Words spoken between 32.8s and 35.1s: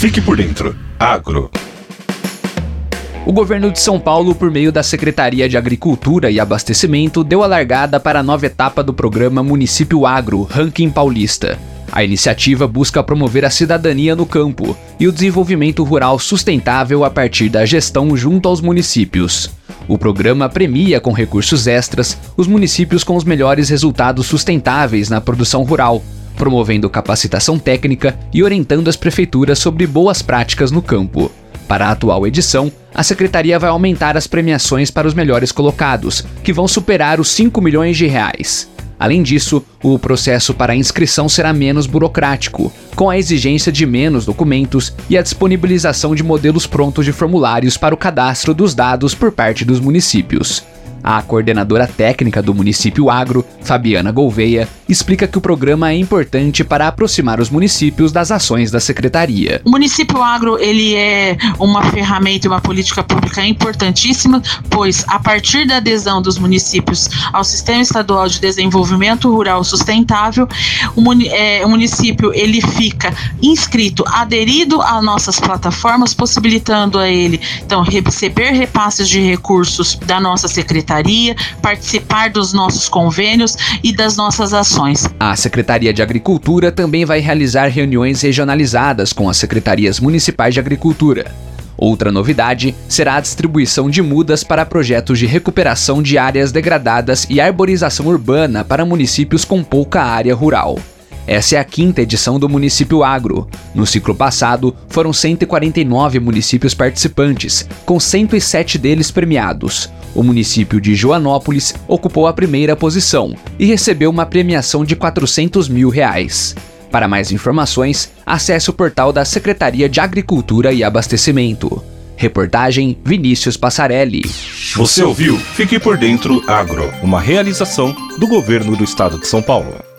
a secretaria vai aumentar as premiações para